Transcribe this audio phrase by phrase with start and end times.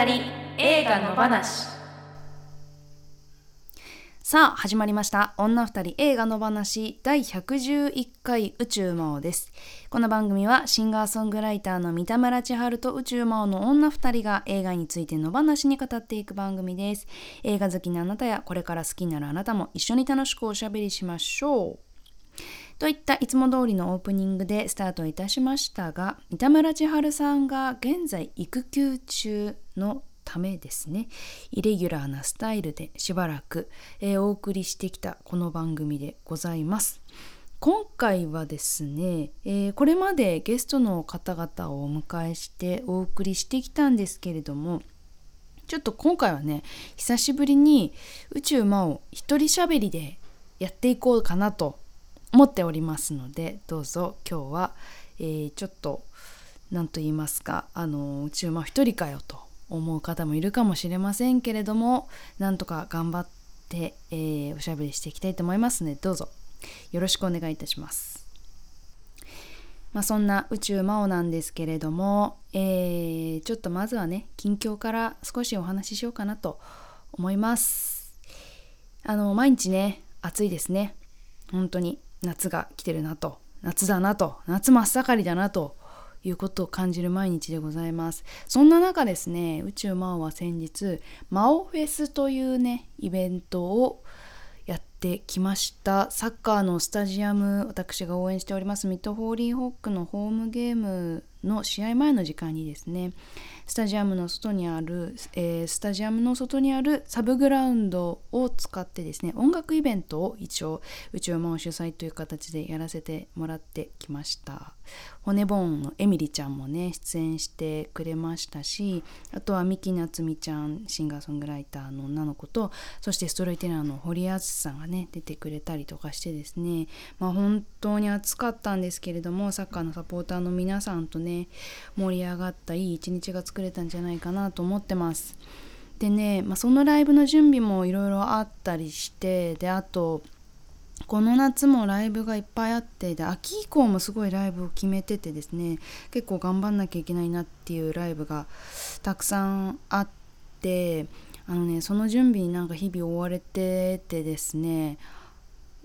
[0.00, 0.22] 二人
[0.56, 1.68] 映画の話。
[4.22, 5.34] さあ始まりました。
[5.36, 9.52] 女二人映画の話第111回宇宙魔王です。
[9.90, 17.06] この番組はシンガーソングライターの三田村千春と宇宙魔王の女二人が映画についての話に語っていく番組です。
[17.42, 21.78] 映画好きなあなたやこれから好きになるあなたも一緒に楽しくおしゃべりしましょう。
[22.78, 29.54] といったいつも通りのオープニングでスタートいたしましたが三田村千春さんが現在育休中。
[29.80, 31.08] のためですね。
[31.50, 33.68] イレギュラーなスタイルでしばらく、
[34.00, 37.00] えー、お送りしてきたこの番組でございます。
[37.58, 44.80] 今回はですね、えー、これまでゲストの方々をお迎えしてお送りしてきたんですけれども
[45.66, 46.62] ちょっと今回はね
[46.96, 47.92] 久しぶりに
[48.30, 50.18] 宇宙魔を一人喋りで
[50.58, 51.78] やっていこうかなと
[52.32, 54.72] 思っておりますのでどうぞ今日は、
[55.18, 56.02] えー、ちょっと
[56.70, 63.28] 何と言いますかあの宇宙魔一人かよと思う方もいるかもしれませんけれどもなんとか頑張っ
[63.68, 66.28] て、えー、おしゃべりしていきたいと思いますのでどうぞ
[66.92, 68.26] よろしくお願いいたします。
[69.92, 76.60] まあ、そんな宇宙魔王なんですけれども、えー、ちょっとまずはね近況から少しお話ししようかなと
[77.12, 78.12] 思います。
[79.02, 80.94] あの毎日ね暑いですね
[81.50, 85.76] 本当に夏が来てるなと夏だなと夏真っ盛りだなと
[86.22, 88.24] いうことを感じる毎日でございます。
[88.46, 94.04] そんな中ですね宇宙魔王は先日魔王フェスというねイベントを
[94.66, 96.10] やってきました。
[96.10, 103.12] サッカーのスタジアム私が応援しておりますミッドホーリーホックのホームゲームの試合前の時間にですね
[103.66, 110.82] スタジアムの外にある、えー、スタジアムの外にあるサブグラウンドを使ってですね音楽イベントを一応
[111.12, 114.74] 宇宙魔王主催という形でやらせてもらってきました。
[115.22, 126.88] 骨ボーンのエミリちゃんもね出演してくれましたしあとは三木夏美ちゃんシンガーソングライターの女の子とそしてストレイテラーの堀敦さんがね出てくれたりとかしてですね
[127.20, 131.46] まあ本当に暑かったんですけれどもサッカーのサポーターの皆さんとね
[131.96, 135.36] 盛り上がったいい一日が作作れたんじゃないかなと思ってます。
[135.98, 140.22] でね、まあ、そのライブの準備もいろいろあったりしてであと
[141.06, 145.78] この夏もライブがいっぱいあってで秋以降もすごいライブを決めててですね
[146.10, 148.46] 結構頑張んなきゃいけないなっていうライブが
[149.02, 150.08] たくさんあっ
[150.60, 151.06] て
[151.46, 154.98] あのねその準備になんか日々追われててですね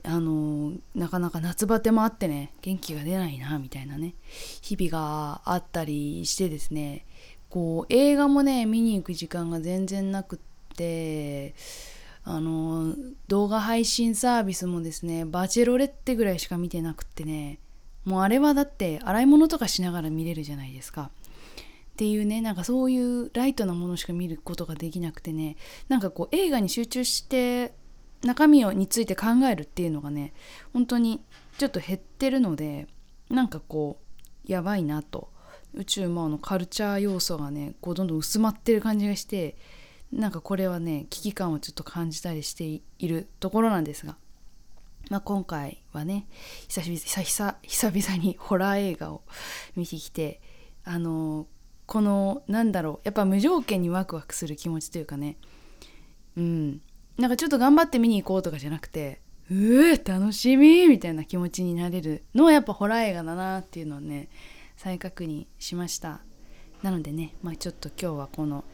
[0.03, 4.14] あのなかなか夏バテもあってね元気が出ないなみたいなね
[4.62, 7.06] 日々があったりしてですね
[7.50, 10.40] こう映画もね見に行く時間が全然なくっ
[10.76, 11.56] て
[12.28, 12.96] あの
[13.28, 17.59] 動画配信サービスもですねバチェロレッテぐらいしか見てなくってね
[18.03, 21.12] もうあれはだって洗い物とかしながら見れるじゃないですか。
[21.94, 25.56] っていうねなんかそういうライトなものしか見ることができなくてね
[25.88, 27.74] なんかこう映画に集中して
[28.22, 30.34] 中身をについて考えるっていうのがね
[30.74, 31.22] 本当に
[31.58, 32.88] ちょっと減ってるので
[33.30, 34.00] なんかこ
[34.47, 35.30] うやばいなと
[35.74, 39.56] 宇宙魔王のカルチャー要素がねこうどんどん薄まってる感じがして
[40.11, 44.17] なんかこれはね危機感をちょっと感じたりしているところなんですが、
[45.09, 46.27] まあ、今回はね
[46.67, 49.23] 久々久久々にホラー映画を
[49.75, 50.41] 見てきて
[50.83, 51.47] あの
[51.85, 55.38] このなんだろうやっぱ無条件にワクワクする気持ちというかね
[56.37, 56.81] うん。
[57.17, 64.27] なんかちょっと頑張って見に行こうとかじゃなくてうー楽しみみたいな気持ちになれるのはやっぱホラー映画だなっていうのをね
[64.75, 66.22] 再確認しました。
[66.81, 68.66] なのでね、まあ、ちょっと今日はこの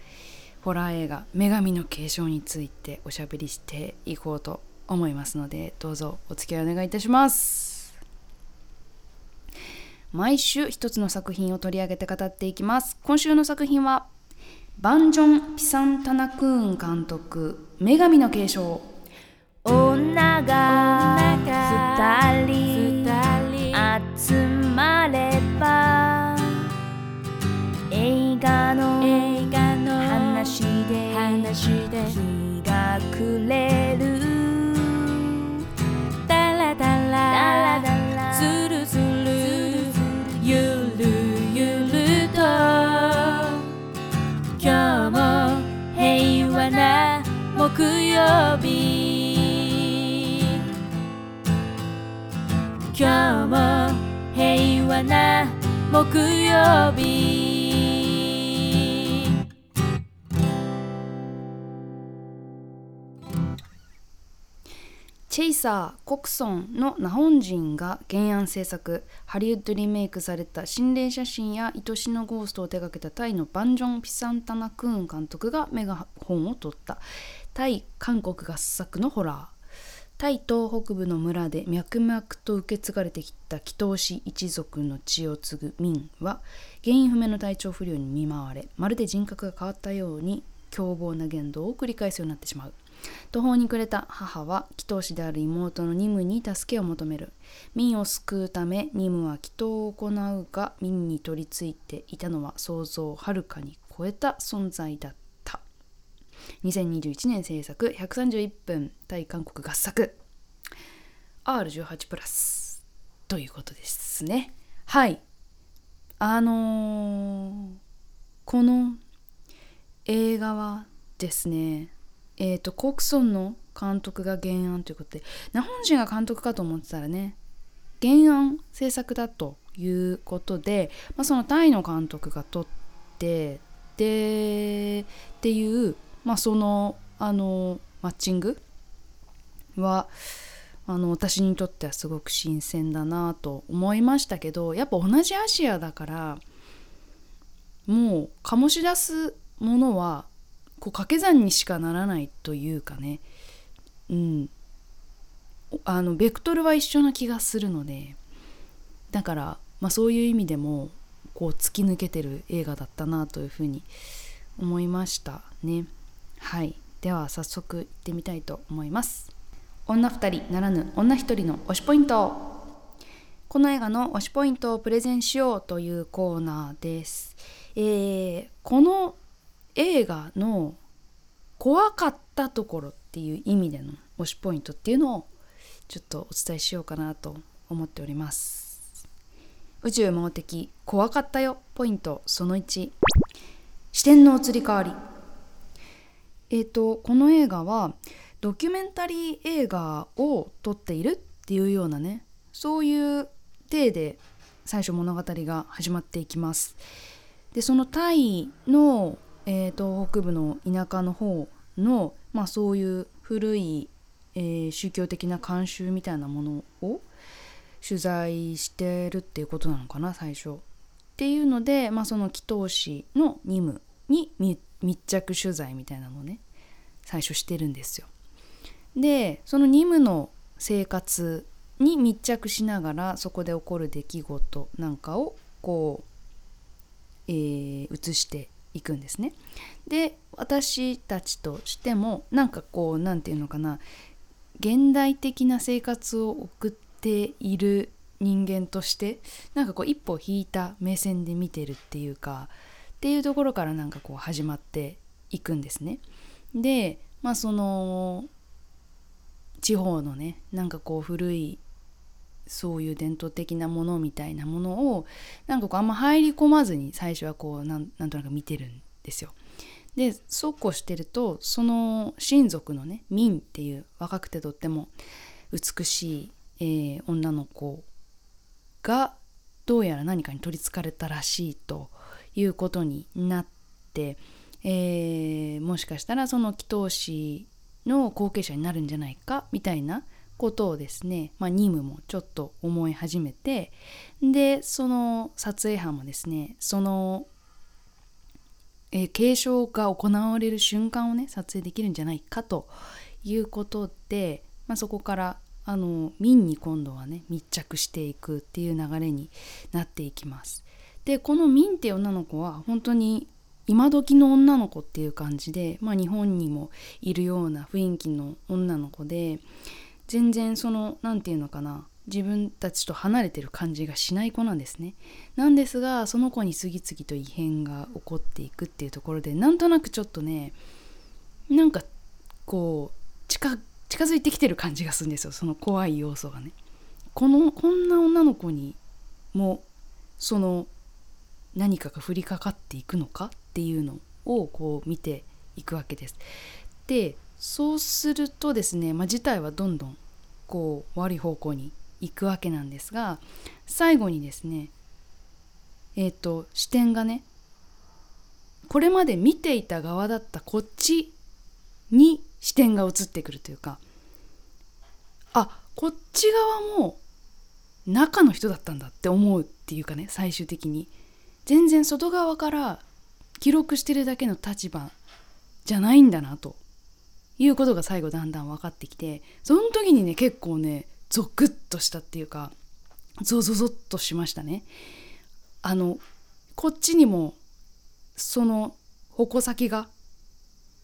[0.63, 7.93] ホラー映画「女神の継承」についておしゃべりしていこうと思いますのでどうぞお付き合いお願いいたします。
[10.11, 12.97] 毎週一つの作品を取り上げて語っていきます。
[13.01, 14.07] 今週の作品は
[14.77, 18.81] バンジョン・ピサンタナクーン監督「女神の継承」
[19.63, 22.80] 女が二人
[31.51, 34.21] で日が暮れる。
[36.25, 38.33] ダラダラ。
[38.39, 39.03] ズルズル。
[40.41, 41.05] ゆる
[41.53, 42.39] ゆると。
[44.57, 45.19] 今日も
[45.93, 47.21] 平和な
[47.57, 50.45] 木曜日。
[52.97, 53.55] 今日も
[54.33, 55.45] 平和な
[55.91, 57.50] 木曜日
[65.61, 69.03] サー・コクソンの日本人が原案制作。
[69.27, 76.97] ハリウッドリメイクされた心霊写真や愛しのゴーストを手掛けたタイのバンジョン・ピサンタナクーン監督がメガホンを取った。
[77.53, 79.45] タイ・韓国合作のホラー。
[80.17, 86.41] タイ東北部の村で脈々と受け継がれてきた祈祷師一族の血を継ぐミンは
[86.83, 92.73] 原因不明の体調不良に見舞われまるで人格が変わったように凶暴な言動を繰り返すようになってしまう。
[93.31, 97.33] 途方に暮れた母は祈祷師である妹のニムに助けを求める。
[97.75, 105.59] 民を救うためニムは祈祷を行うが民に取り付いていたのは想像をはるかに超えた存在だった。
[106.63, 110.17] 2021年制作131分対韓国合作。
[111.43, 112.85] R18 プラス。
[113.27, 114.53] ということですね。
[114.85, 115.21] はい。
[116.19, 117.67] あのー、
[118.45, 118.95] この
[120.05, 120.85] 映画は
[121.17, 121.89] ですね
[122.43, 125.23] えーと、コークソンの監督が原案ということで
[125.53, 127.35] 日本人が監督かと思ってたらね
[128.01, 132.67] 原案制作だということで、まあ、そのタイの監督が撮っ
[133.19, 133.59] て
[133.95, 135.95] でっていう、
[136.25, 138.57] まあ、そのあのマッチング
[139.77, 140.07] は
[140.87, 146.37] あの私にとってはすごく新鮮だなと思いましたけどやっぱ同じアジアだから
[147.85, 150.25] もう醸し出すものは
[150.81, 153.19] こう掛け算にしかならないというかね。
[154.09, 154.49] うん。
[155.85, 158.15] あのベクトルは一緒な気がするので。
[159.11, 160.89] だから、まあ、そういう意味でも
[161.35, 163.83] こう突き抜けてる映画だったなというふうに
[164.59, 165.85] 思いましたね。
[166.39, 166.75] はい。
[167.01, 169.31] では早速行ってみたいと思います。
[169.85, 172.51] 女2人ならぬ女1人の推しポイント。
[173.47, 177.35] この映画の推しポイントをプレゼンしようというコーナーです、
[177.75, 179.15] えー、この
[179.75, 180.75] 映画の
[181.57, 185.27] 怖かったところっていう意味での推しポイントっていうのを
[185.87, 187.37] ちょっとお伝えしようかなと
[187.69, 189.07] 思っております。
[189.83, 191.57] 宇宙魔王的怖かったよ。
[191.75, 192.91] ポイントその1
[193.91, 194.91] 視点の移り変わり。
[196.49, 197.93] えっ、ー、とこの映画は
[198.41, 203.27] ドキュメンタリー映画を撮っているっていうようなねそういう
[203.69, 204.17] 体で
[204.65, 206.75] 最初物語が始まっていきます。
[207.53, 211.47] でそのタイのえー、東北部の田舎の方
[211.77, 213.89] の、まあ、そういう古い、
[214.35, 217.01] えー、宗教的な慣習みたいなものを
[217.85, 220.51] 取材してるっていうことなのかな最初。
[220.51, 220.53] っ
[221.17, 224.31] ていうので、まあ、その祈祷師の任務に
[224.81, 226.39] 密着取材みたいなのをね
[227.03, 228.07] 最初してるんですよ。
[228.95, 231.45] でその任務の生活
[231.79, 239.33] に密着しながらそこで起こる出来事なんかをこう、えー、映していくんですね。
[239.87, 243.79] で私たちとしてもなんかこう何て言うのかな
[244.59, 247.89] 現代的な生活を送っている
[248.19, 249.19] 人間として
[249.55, 252.47] なんかこう一歩引いた目線で見てるっていうか
[252.93, 254.97] っていうところからなんかこう始まって
[255.31, 255.99] いくんですね。
[256.53, 258.25] でまあその
[259.61, 261.59] 地方のねなんかこう古い
[262.51, 265.05] そういう伝統的なものみたいなものを
[265.47, 269.33] なんかこうあんま入り込まずに最初はこうなんなんとなく見てるんですよ。
[269.95, 274.89] でそうこうしてるとその親族のねミンっていう若くてとっても
[275.51, 277.83] 美しい、えー、女の子
[278.83, 279.15] が
[279.65, 281.89] どうやら何かに取りつかれたらしいと
[282.35, 283.45] いうことになっ
[283.93, 284.17] て、
[284.63, 287.47] えー、もしかしたらその祈祷師
[287.85, 290.05] の後継者になるんじゃないかみたいな
[290.41, 293.71] ことをですね、まあ、任務もちょっと思い始めて
[294.23, 297.27] でその撮影班もですねその、
[298.91, 302.67] えー、継承が行われる瞬間をね撮影できるんじゃないかと
[303.23, 309.29] いうことで、まあ、そこからあの民に今度はね密着していくっていう流れに
[309.71, 310.65] なっていきます。
[311.05, 313.27] でこのミンって女の子は本当に
[313.67, 319.39] 今時の女の子っていう感じで、まあ、日本にもいるような雰囲気の女の子で
[320.11, 324.93] 全然その何て言うのかな自分たちと離れてる感じがしない子なんですね。
[325.37, 330.51] なんですがその子に次々と異変が起こっていくっていうところでなんとなくちょっとね
[331.49, 331.81] なんか
[332.45, 332.97] こう
[333.29, 336.51] 近近づいてきてる感じがするんですよその怖い要素がね。
[337.13, 338.75] このこんな女の子に
[339.33, 339.63] も
[340.17, 340.67] その
[341.55, 345.23] 何かが降りかかっていくのかっていうのをこう見て
[345.55, 346.15] いくわけです。
[346.87, 349.97] でそうするとですね、まあ、事態はどんどん
[350.45, 353.17] こう悪い方向に行くわけなんですが
[353.65, 354.69] 最後にですね
[355.95, 357.23] えっ、ー、と視点がね
[358.67, 361.11] これまで見ていた側だったこっち
[361.89, 363.79] に視点が移ってくるというか
[365.33, 366.27] あこっち
[366.77, 366.99] 側も
[367.87, 370.87] 中の人だったんだって思うっていうかね最終的に。
[371.45, 372.79] 全然外側から
[373.39, 374.91] 記録してるだけの立場
[375.65, 376.55] じゃないんだなと。
[377.37, 382.51] いうことが最後だんだん分かってきてその時にね結構ねゾクッとしたっていうか
[383.21, 384.63] ゾゾゾッとしましたね。
[385.61, 385.97] あの
[386.55, 387.33] こっちにも
[388.15, 388.75] その
[389.11, 389.87] 矛先が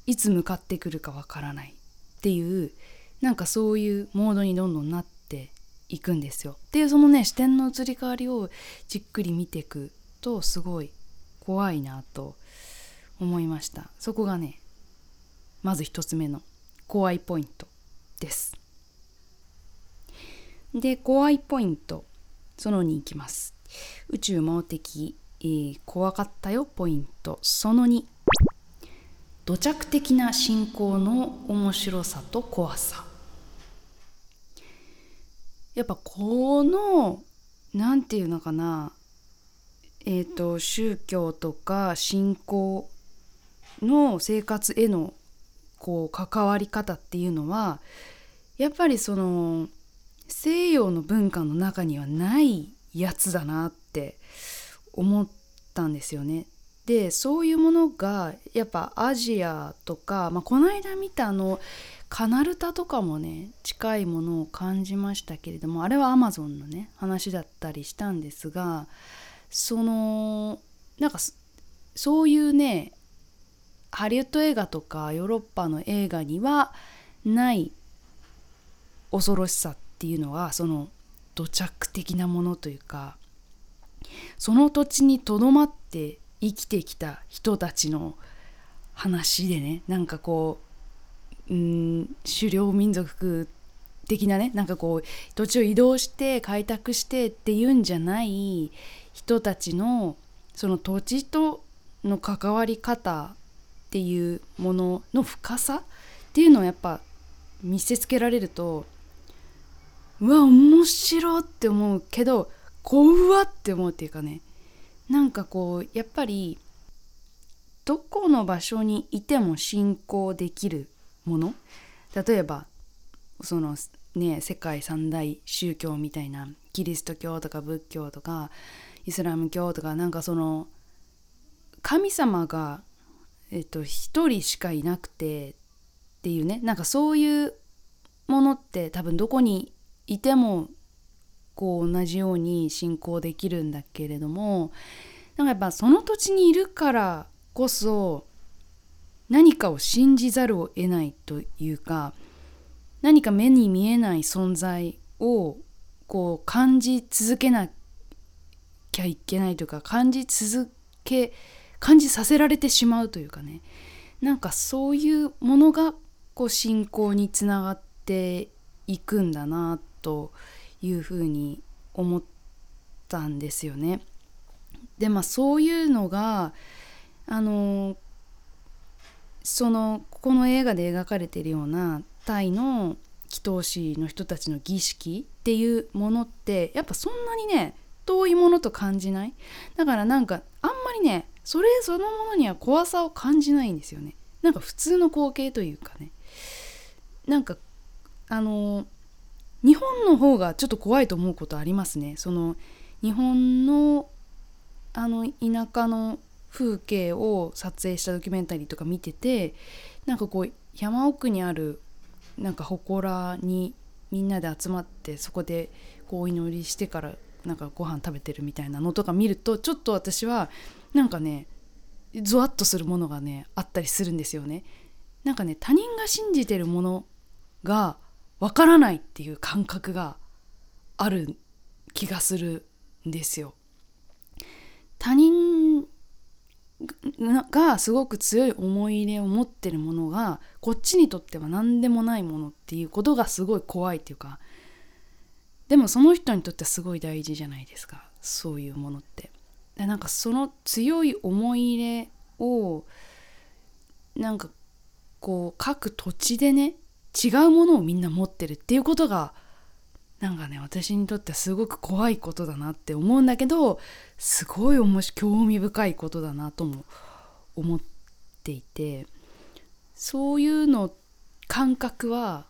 [0.05, 1.73] いつ向かってくるかわからない
[2.17, 2.71] っていう
[3.21, 5.49] なんかそういうモードにどんどんなって
[5.89, 6.57] いくんですよ。
[6.71, 8.49] でそのね視点の移り変わりを
[8.87, 10.91] じっくり見ていくとすごい
[11.39, 12.35] 怖いなと
[13.19, 13.89] 思いました。
[13.99, 14.59] そこがね
[15.63, 16.41] まず一つ目の
[16.87, 17.67] 怖いポイント
[18.19, 18.53] です。
[20.73, 22.05] で怖いポイント
[22.57, 23.57] その2いきます。
[24.09, 28.03] 宇宙盲的、えー、怖かったよポイントその2
[29.45, 33.05] 土着的な信仰の面白さと怖さ
[35.75, 37.21] やっぱこの
[37.73, 38.91] 何て言うのかな
[40.05, 42.89] えっ、ー、と宗教とか信仰
[43.81, 45.13] の生活への
[45.77, 47.79] こう関わり方っていうのは
[48.57, 49.67] やっぱりその
[50.27, 54.17] 西洋の文化の中にはないやつだなって
[54.93, 55.27] 思っ
[55.73, 56.45] たんですよね。
[56.85, 61.59] でそういうものがやっぱアジアとか、まあ、この間見たあの
[62.07, 68.87] カナルタとかもね近いものを感じましたけれどもあれはアマゾンのね話だったりしたんですが
[69.49, 70.59] その
[70.97, 71.19] なんか
[71.95, 72.93] そういうね
[73.91, 76.73] ハリウッド映画とかヨーロッパの映画には
[77.25, 77.71] ない
[79.11, 80.89] 恐ろしさっていうのはその
[81.35, 83.17] 土着的なものというか
[84.37, 88.15] その土地にとどまって生きてきた人たちの
[88.93, 90.59] 話でねなんかこ
[91.49, 93.47] ううん狩猟民族
[94.07, 95.03] 的なねなんかこう
[95.35, 98.71] 土地を移動して開拓してっていうんじゃない
[99.13, 100.15] 人たちの
[100.53, 101.63] その土地と
[102.03, 103.35] の関わり方
[103.87, 105.81] っていうものの深さっ
[106.33, 106.99] ていうのをやっぱ
[107.63, 108.85] 見せつけられると
[110.19, 112.51] うわ面白って思うけど
[112.83, 114.41] 怖って思うっていうかね。
[115.09, 116.57] なんかこうやっぱり
[117.85, 120.89] どこの場所にいても信仰できる
[121.25, 121.53] もの？
[122.13, 122.65] 例えば
[123.41, 123.77] その
[124.15, 128.51] ね世界三大宗教みたいなキリスト教とか仏教とか
[129.05, 130.67] イスラム教とかなんかその
[131.81, 132.81] 神様が
[133.51, 135.53] えっと一人しかいなくてっ
[136.21, 136.59] ていうね。
[136.63, 137.53] なんかそういう
[138.27, 139.73] ものって多分どこに
[140.05, 140.69] いても
[141.55, 144.71] こう同じように信仰できるんだけれども
[145.37, 148.27] なんかやっぱその土地にいるからこそ
[149.29, 152.13] 何かを信じざるを得ないというか
[153.01, 155.57] 何か目に見えない存在を
[156.05, 157.69] こう感じ続けな
[158.91, 160.71] きゃいけないというか感じ続
[161.03, 161.33] け
[161.79, 163.61] 感じさせられてしまうというかね
[164.21, 165.93] なんかそういうものが
[166.33, 168.49] こう信仰につながって
[168.87, 170.31] いくんだなと
[170.81, 171.61] いうふうに
[171.93, 172.23] 思っ
[173.07, 174.01] たんですよね。
[174.97, 176.53] でまあそういうのが
[177.27, 177.97] あの
[179.43, 182.97] そのこの映画で描かれているようなタイの
[183.29, 189.33] 祈祷師の人たちの儀式っていうものってやっぱそんなにね遠いものと感じない
[189.75, 194.15] だからなんかあんまりねそれそのものには怖さを感じないんですよね。
[194.41, 196.11] なんか普通の光景というかね。
[197.25, 197.55] なんか
[198.27, 198.85] あの
[199.63, 202.17] 日本の方がちょっと怖いと思うことありますね。
[202.17, 202.57] その
[203.01, 204.09] 日本の
[204.91, 209.55] あの田舎の風景を撮影したドキュメンタリーとか見てて
[210.05, 211.79] なんかこう山奥にある
[212.37, 213.73] なんか祠に
[214.11, 215.69] みんなで集まってそこで
[216.09, 217.13] こうお祈りしてから
[217.45, 220.49] なんかご飯食べてるみたいなのとか見るとちょっと私は
[220.93, 221.47] なんかね
[222.21, 224.63] ゾワッとするものがねあったりするんですよね。
[225.23, 227.05] なんかね他人が信じてるもの
[227.63, 227.97] が
[228.39, 230.17] わからないっていう感覚が
[230.95, 231.37] ある
[231.93, 232.65] 気がする
[233.07, 233.53] んですよ。
[234.99, 235.85] 他人
[237.51, 244.39] がすごく強い思い入れを持ってるものがこっちにとっては何でもないものっていうことがすごい怖いっていうか
[245.69, 249.31] でもその人にとってはすごい大事じゃないですかそういうものって。
[249.77, 252.83] でなんかその強い思い入れを
[254.15, 254.49] なんか
[255.19, 256.73] こう各土地でね
[257.23, 259.33] 違うものをみんな持ってるっていうことが
[260.19, 263.79] なんかね私にとってはすごく怖いことだなって思うんだけど
[264.17, 266.83] すごい面白興味深いことだなとも
[267.55, 267.79] 思っ
[268.43, 269.05] ていて
[269.93, 270.91] そういうの
[271.47, 272.45] 感覚は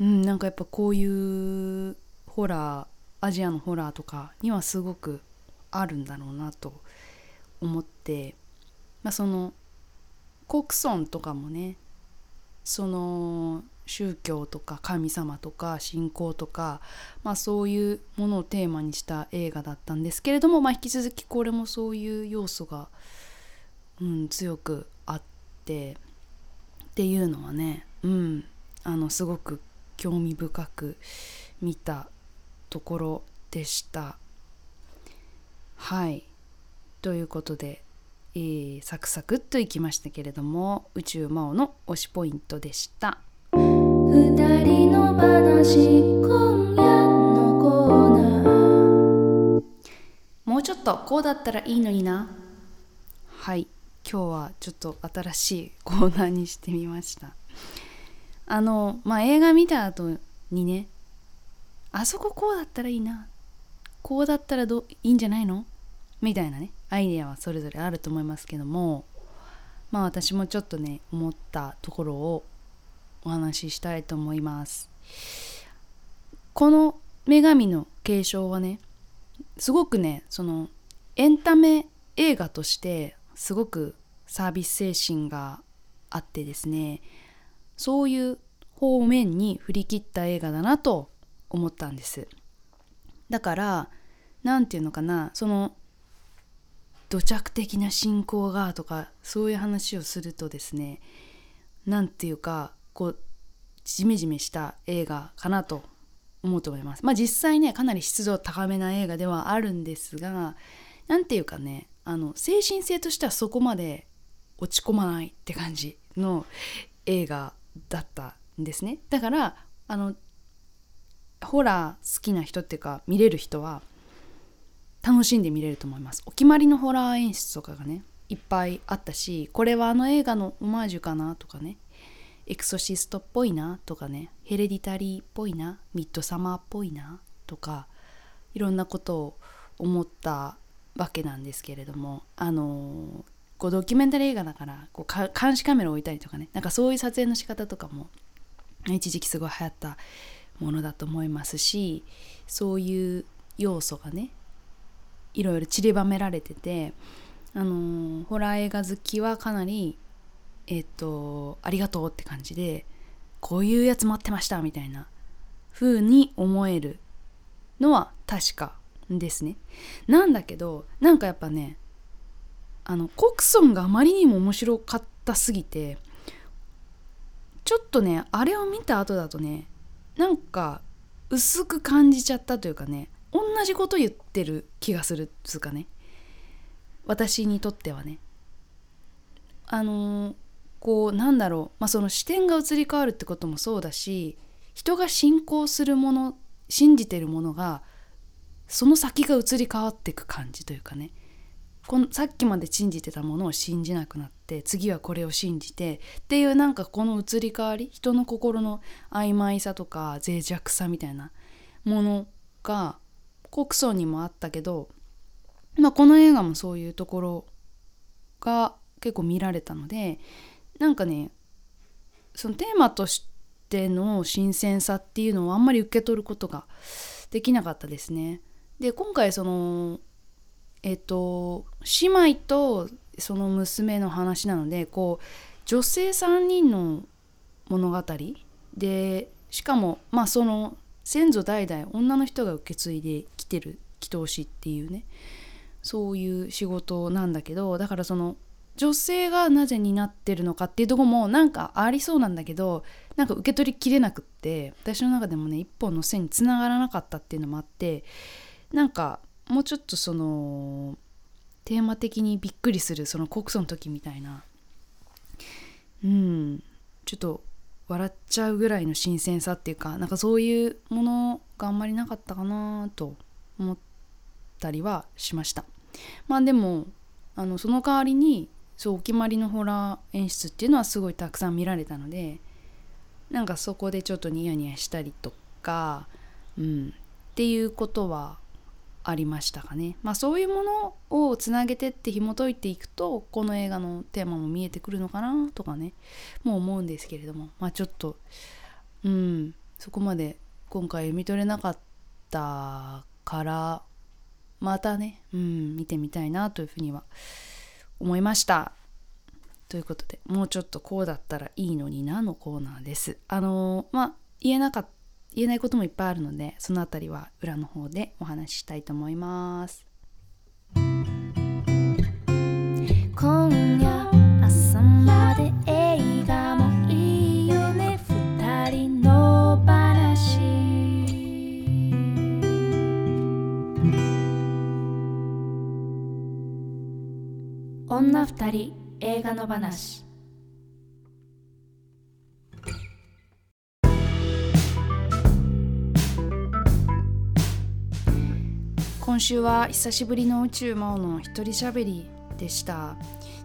[0.00, 1.96] うんなんかやっぱこういう
[2.26, 2.86] ホラー
[3.20, 5.20] アジアのホラーとかにはすごく
[5.70, 6.80] あるんだろうなと
[7.60, 8.34] 思って、
[9.02, 9.52] まあ、その
[10.46, 11.76] 国村とかもね
[12.64, 16.82] その宗教とか神様とか信仰とか、
[17.22, 22.88] まあ、そういうものをテーマにした映画だったんですけれども、まあ、引き続きこれもそういう要素が、
[24.00, 25.22] うん、強くあっ
[25.64, 25.96] てっ
[26.94, 28.44] ていうのはね、うん、
[28.84, 29.60] あのすごく
[29.96, 30.96] 興味深く
[31.62, 32.08] 見た
[32.68, 34.18] ところでした。
[35.78, 36.24] はい。
[37.00, 37.82] ということで、
[38.34, 43.18] えー、サクサクっといきましたけれども宇宙魔王の推しポイントでした。
[43.52, 49.62] 二人の話今夜のコーナー。
[50.44, 52.28] もうちょっとこうだったらいいのにな。
[53.38, 53.66] はい。
[54.10, 57.34] 今日はちょっと新しいコーナーにしてみました。
[58.46, 60.18] あのまあ映画見た後
[60.50, 60.88] にね
[61.92, 63.26] あそここうだったらいいな
[64.02, 65.66] こうだったらどいいんじゃないの？
[66.20, 69.04] みたいなねアイデアはそれぞれあると思いますけども
[69.90, 72.44] まあ私もちょっとね思ったところを
[73.24, 74.90] お話ししたいと思います。
[76.54, 78.80] この女神の継承はね
[79.58, 80.68] すごくねその
[81.16, 81.86] エンタメ
[82.16, 83.94] 映画としてすごく
[84.26, 85.60] サービス精神が
[86.10, 87.00] あってですね
[87.76, 88.38] そういう
[88.76, 91.10] 方面に振り切った映画だなと
[91.50, 92.26] 思ったんです。
[93.30, 93.90] だから
[94.42, 95.76] 何て言うのかなその
[97.08, 101.00] 土着的な信仰がとかそういう話をするとですね
[101.86, 103.18] 何て言うかこう
[103.84, 105.82] ジメジメした映画かなと
[106.42, 107.04] 思うと思います。
[107.04, 110.56] まあ実際ねかなり湿度高めな映画ではあるんですが
[111.08, 114.06] 何て言うかねあの精神性としてはそこまで
[114.58, 116.44] 落ち込まないって感じの
[117.06, 117.54] 映画
[117.88, 118.98] だったんですね。
[119.08, 119.56] だから
[119.86, 120.14] あの
[121.42, 123.82] ホラー好きな人っていうか見れる人は
[125.02, 126.22] 楽しんで見れると思います。
[126.26, 131.76] お決まりのホラー演出とかがねいっぱいあったしこれはあの映画のオマージュかなとかね
[132.46, 137.86] エクソシストっぽいなとかねヘレディタリーっぽいなミッドサマーっぽいなとか
[138.54, 139.38] いろんなことを
[139.78, 140.56] 思った
[140.96, 143.24] わけなんですけれどもあの
[143.56, 148.08] こうドキュメンタリー映画だからこう監視カメラを置いたりとかねなんかそういう撮影の仕方とかも
[148.86, 149.96] 一時期すごい流行った
[150.60, 152.04] ものだと思いますし
[152.46, 153.24] そういう
[153.58, 154.30] 要素がね
[155.34, 156.92] いろいろ散りばめられてて
[157.54, 159.98] あのホラー映画好きはかなり
[160.66, 162.84] えっ、とありがとうって感じで
[163.40, 165.06] こういうやつ待ってましたみたいな
[165.72, 166.98] 風に思える
[167.80, 168.74] のは確か
[169.08, 169.56] ですね。
[170.06, 171.78] なんだけどなんかやっぱね
[172.84, 175.98] あのコクソンがあまりにも面白かったすぎて
[177.64, 179.66] ちょっとねあれを見た後だとね
[180.18, 180.82] なんか
[181.30, 185.86] 薄く感じちゃったというかね同じこと言ってる気がするっつうかね
[187.06, 188.18] 私にとってはね。
[189.66, 190.34] あのー
[190.80, 194.38] こうなんだろう、まあ、その視点が移り変わるってこともそうだし
[194.74, 196.36] 人が信仰するもの
[196.68, 197.82] 信じてるものが
[198.68, 201.10] その先が移り変わっていく感じというかね。
[201.88, 211.32] このさっきまで信じてたものを信じなくなって次はこれを信じてっていうなんかこの移り変わり人の心の曖昧さとか脆弱さみたいな
[211.84, 212.26] もの
[212.62, 212.98] が
[213.50, 214.90] 国葬にもあったけど、
[215.78, 217.46] まあ、この映画もそういうところ
[218.38, 220.18] が結構見られたので
[220.78, 221.30] なんかね
[222.34, 223.26] そのテーマとし
[223.70, 226.66] ての新鮮さっていうのをあんまり受け取ることが
[227.30, 228.42] できなかったですね。
[228.78, 230.00] で今回その
[230.82, 231.64] えっと
[232.00, 232.88] 姉妹と
[233.18, 235.24] その娘の話なのでこう
[235.66, 237.04] 女性3人の
[237.68, 238.04] 物語。
[238.76, 245.04] でしかもまあその先祖代々女の人が受け継いできてる祈祷師っていうね。
[245.82, 248.36] そういう仕事なんだけどだからその
[248.76, 252.84] 女性がなぜになってるのかっていうとこもなんかありそうなんだけど
[253.16, 258.04] なんか受け取りきれなくって私の中でもね一本の線につながらなかったっていうのもあって
[258.72, 260.98] なんかもうちょっとその
[261.64, 264.44] テーマ的にびっくりするその告訴の時みたいな。
[266.04, 266.62] うん。
[267.04, 267.42] ちょっと
[267.88, 273.16] 笑っちゃうぐらいの新鮮さっていうかなんかそういうものがあんまりなかったかなと
[273.58, 273.78] 思っ
[274.60, 275.64] たりはしました。
[276.26, 276.86] まあでも
[277.34, 282.38] あのその代わりにそうお決まりのホラー演出っていうのはすごいたくさん見られたので
[283.30, 285.32] なんかそこでちょっとニヤニヤしたりと
[285.62, 286.06] か、
[286.58, 288.38] うん、っていうことは
[289.10, 289.96] ありましたかね。
[290.02, 295.94] まあそういうものをつなげてって紐解いていくとこの映画のテーマも見えてくるのかなとかね
[296.44, 297.48] もう思うんですけれども。
[297.58, 298.18] まあちょっと
[299.04, 300.36] うんそこまで
[300.68, 301.78] 今回読み取れなかっ
[302.30, 303.82] たから
[304.60, 307.04] またね、うん、見てみたいなというふうには
[308.00, 308.72] 思いました。
[309.70, 313.16] ということでもうちょっとこうだったらいいのになのコーナーです。
[313.26, 314.90] あのまあ言えなかった
[315.34, 319.86] 言えないこともいっぱいあるのでその辺りは裏の方でお話ししたいと思います。
[323.14, 324.10] 今夜
[324.44, 327.98] 朝まで映画もいいよね。
[328.08, 330.38] 二人の話。
[337.88, 340.07] 女二人映画の話。
[349.18, 352.96] 今週は久しぶりの宇宙魔王の一人喋りでした。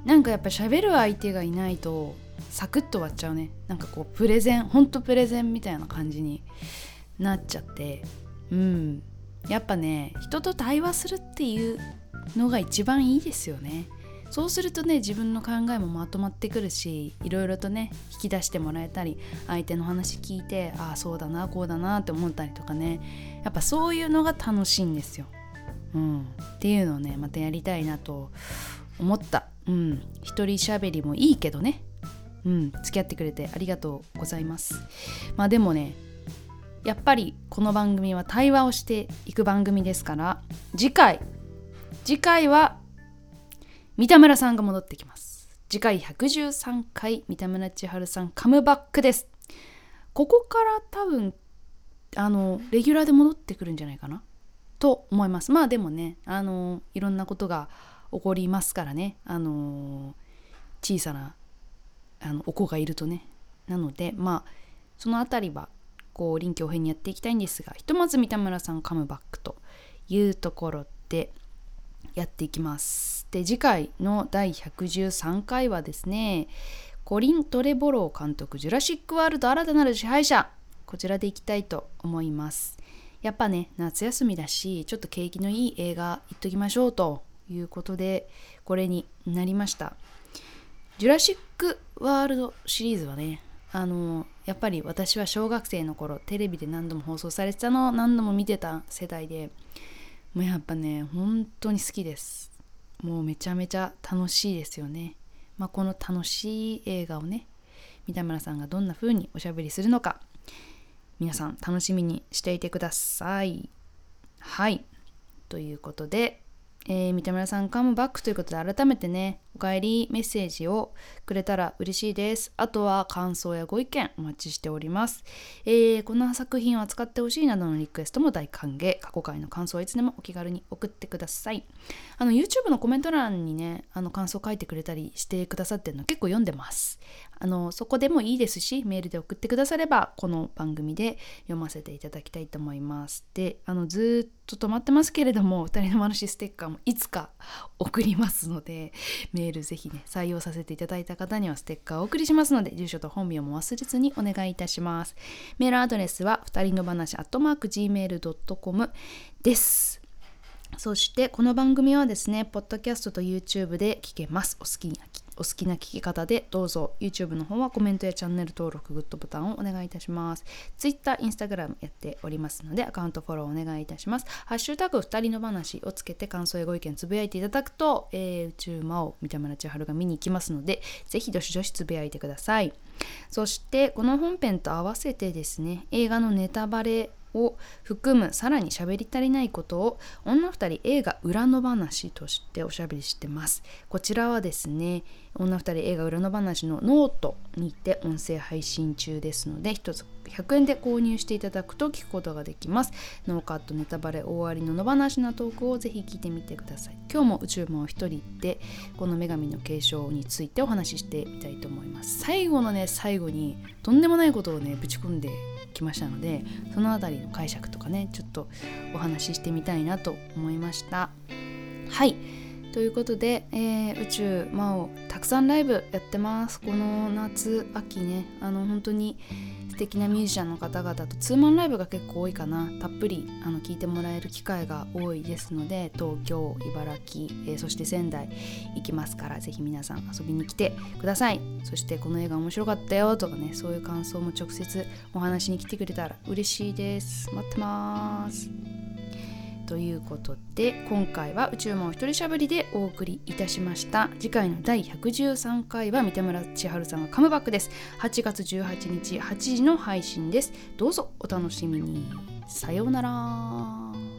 [0.05, 2.13] なんかやっぱ喋る相手がいないと
[2.51, 3.49] サクッと終わっちゃうね。
[3.67, 6.43] なんかこうプレゼンほんとプレゼンみたいな感じに
[7.17, 8.03] なっちゃって。
[8.51, 9.01] うん。
[9.49, 11.79] やっぱね人と対話するっていう
[12.38, 13.88] のが一番いいですよね。
[14.29, 23.41] そうするとね自分の考えもまとまってくるしいろいろとね引き出してもらえたり相手の話聞いてああそうだなこうだなって思ったりとかね。
[23.43, 25.25] やっぱそういうのが楽しいんですよ。
[25.93, 28.32] うん、っていうのをねまたやりたいなと
[28.99, 29.47] 思った。
[29.67, 30.01] うん。
[30.21, 31.82] 一人喋りもいいけどね。
[32.45, 32.71] うん。
[32.84, 34.75] 付き合ってくれてありがとうございます。
[35.38, 35.93] まあでもね
[36.84, 40.41] やっぱりこの番組は対話をしていく番組ですから
[40.75, 41.19] 次回
[42.03, 42.77] 次回は
[43.95, 45.49] 三田村さんが戻ってきます。
[45.69, 49.27] 次回113回三田村千春さんカムバックです。
[50.13, 51.34] ここから多分
[52.15, 54.21] あのレギュラーで戻ってくるんじゃないかな。
[54.83, 55.53] と思います。
[55.53, 57.69] まあでもねあのいろんなことが
[58.11, 59.15] 起こりますからね。
[59.23, 60.13] あの
[60.81, 61.35] 小さな
[62.19, 63.25] あのお子がいるとね。
[63.69, 64.51] なのでまあ
[64.97, 65.69] その辺りは
[66.11, 69.55] こう臨機応変にやっていきたいんですがひとまず三田村さんカムバックと
[70.09, 71.31] いうところで
[72.13, 73.25] やっていきます。
[73.31, 76.49] で次回の第113回はですね
[77.05, 80.49] コリン・トレボロー監督「ジュラシック・ワールド新たなる支配者」
[80.85, 82.77] こちらでいきたいと思います。
[83.23, 88.29] やっぱね夏休みだしちょっと景気のいい映画行っときましょうということで
[88.65, 89.95] これになりました。
[90.99, 99.49] ジュラシック・ワールドシリーズはねあのやっぱり私は小学生の頃テレビで何度も放送されてたのを何度も見てた世代で
[100.33, 102.51] もうやっぱね本当に好きです。
[103.01, 105.15] もうめちゃめちゃ楽しいですよね。
[105.57, 107.47] まあ、この楽しい映画をね
[108.07, 110.19] 三田村さんがどんな風におしゃべりするのか。
[111.23, 113.69] 皆さん楽しみにしていてください。
[114.39, 114.83] はい。
[115.47, 116.43] ということで、
[116.86, 120.93] えー、三田村さんカムバックということで改めてねお帰りメッセージを
[121.25, 122.51] くれたら嬉しいです。
[122.57, 125.23] あとは感想やご意見お待ちしております、
[125.65, 128.99] えー、この作品を扱ってほしいなどのリクエストも大歓迎。
[128.99, 131.65] 過去回の感想はいつでもお気軽に送ってください。
[132.17, 136.99] あの YouTube のコメント欄にねあの感想書いてくれたりしてくださってるの結構読んでます。
[137.39, 143.25] あのそこでもいいですしメールで送ってくださればこの番組で読ませていただきたいと思います。
[143.33, 147.29] であのずっと止まってますけれども2人の話ステッカーもいつか
[147.79, 148.93] 送りますので
[149.33, 155.15] メールメールぜひね採用させていただいた方にはステッカーをお送りしますので住所と本名も忘れずにお願いいたします
[155.58, 158.91] メールアドレスは2人の話アットマーク Gmail.com
[159.41, 160.01] です
[160.77, 164.58] そしてこの番組はですね、ポッドキャストと YouTube で聞けます。
[164.60, 165.06] お好きな
[165.37, 166.95] お好きな聞き方でどうぞ。
[166.99, 170.45] YouTube の方はコメントやチャンネル登録グッドボタンをお願いいたします。
[170.77, 174.25] Twitter、Instagram やっておりますのでアカウントフォローお願いいたします。
[174.45, 182.73] ハッシュタグ2人の話をつけて感想やご意見つぶやいていただくと、えー、宇宙魔王三田村千春が見に行きますのでぜひどしどしつぶやいてください。
[183.29, 193.63] そしてこの本編と合わせてですね映画のネタバレを含むさらに喋り足りないことを女二人映画裏の話としておしゃべりしてます。
[193.89, 195.03] こちらはですね
[195.35, 202.91] 女二人映画裏の話のノートにて音声配信中ですので一つ100円で購入していただくと聞くことができます。
[203.27, 206.97] ノーカットネタバレ大ありの野放しなトークをぜひ聞いてみてください。
[207.11, 208.59] 今日も宇宙も一人で
[208.97, 212.19] この女神の継承についてお話ししてみたいと思います。
[212.19, 215.29] 最後のね最後にとんでもないことをねぶち込んで
[215.73, 218.47] きましたのでその辺りの解釈とかねちょっと
[218.93, 221.09] お話ししてみたいなと思いました。
[221.89, 222.15] はい。
[222.73, 226.59] ということで、えー、宇宙魔王たくさんライブやってます。
[226.59, 229.17] この夏秋ねあの本当に
[229.73, 232.69] 素敵なミュージシャンの方々とツーマンライブが結構多いかな。
[232.79, 238.29] たっぷりあの聞いてもらえる機会が多いですので東京茨城、えー、そして仙台
[238.75, 241.41] 行きますから是非皆さん遊びに来てください。
[241.63, 247.33] そしてこの映画面白かったよとかねそういう感想も直接お話に来てくれたら嬉しいです。
[247.33, 248.82] 待ってます。
[249.65, 254.10] ということで今回は宇宙門一人しゃべりでお送りいたしました。
[254.19, 257.69] 次回の第113回は三田村千春さんがカムバックです。
[258.02, 260.54] 8月18日8時の配信です。
[260.78, 262.06] どうぞお楽しみに。
[262.47, 264.12] さようなら。